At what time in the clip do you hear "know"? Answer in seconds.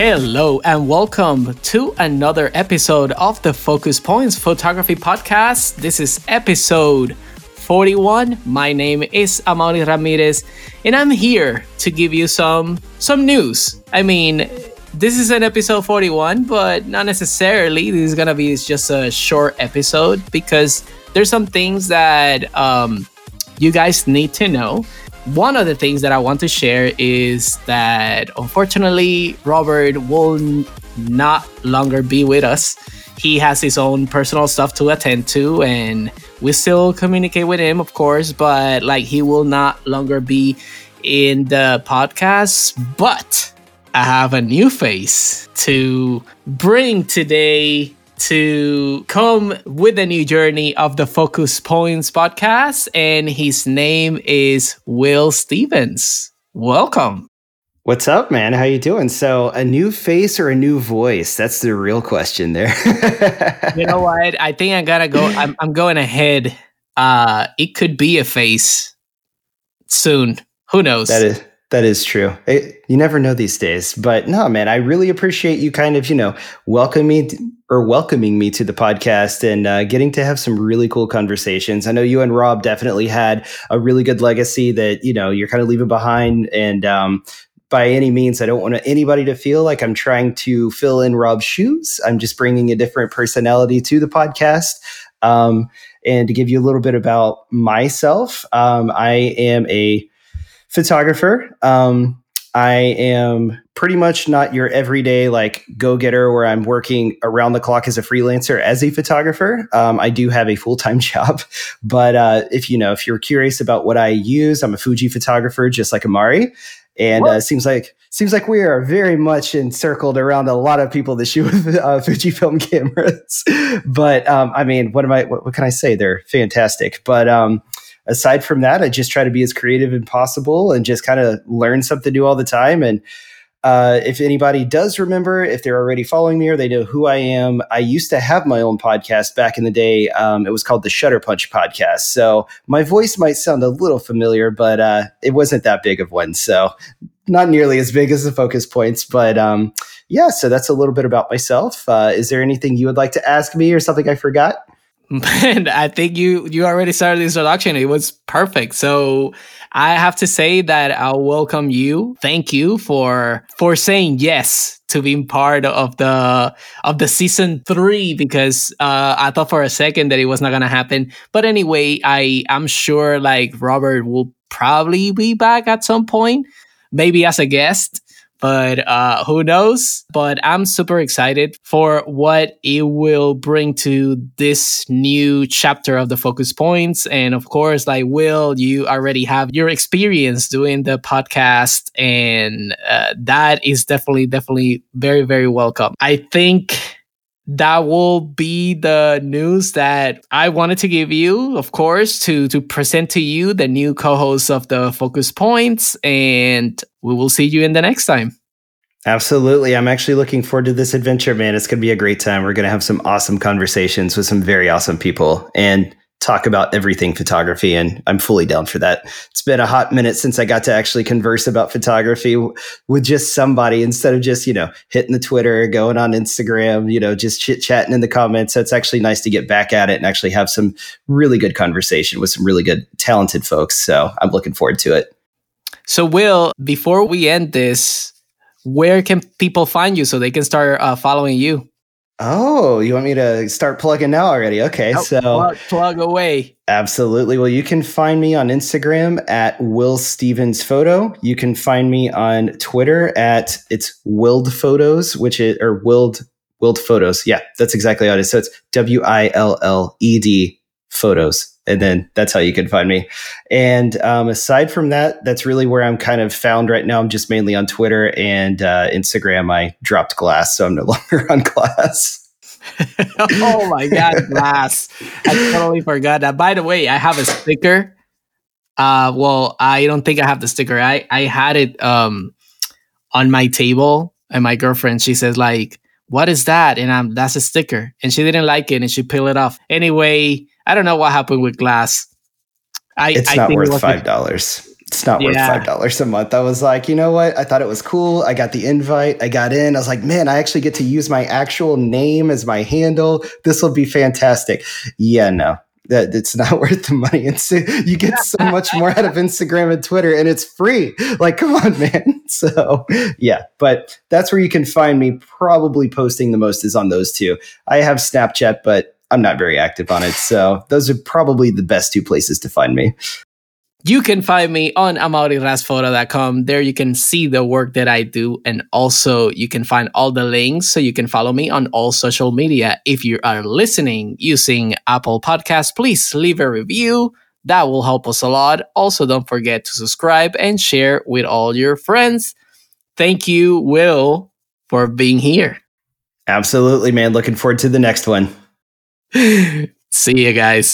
24.48-24.86, 63.86-64.00, 73.18-73.34, 76.16-76.36, 81.92-82.02, 85.14-85.30, 112.76-112.92, 136.68-136.82, 224.52-224.70, 227.00-227.14, 290.84-290.96, 296.94-297.12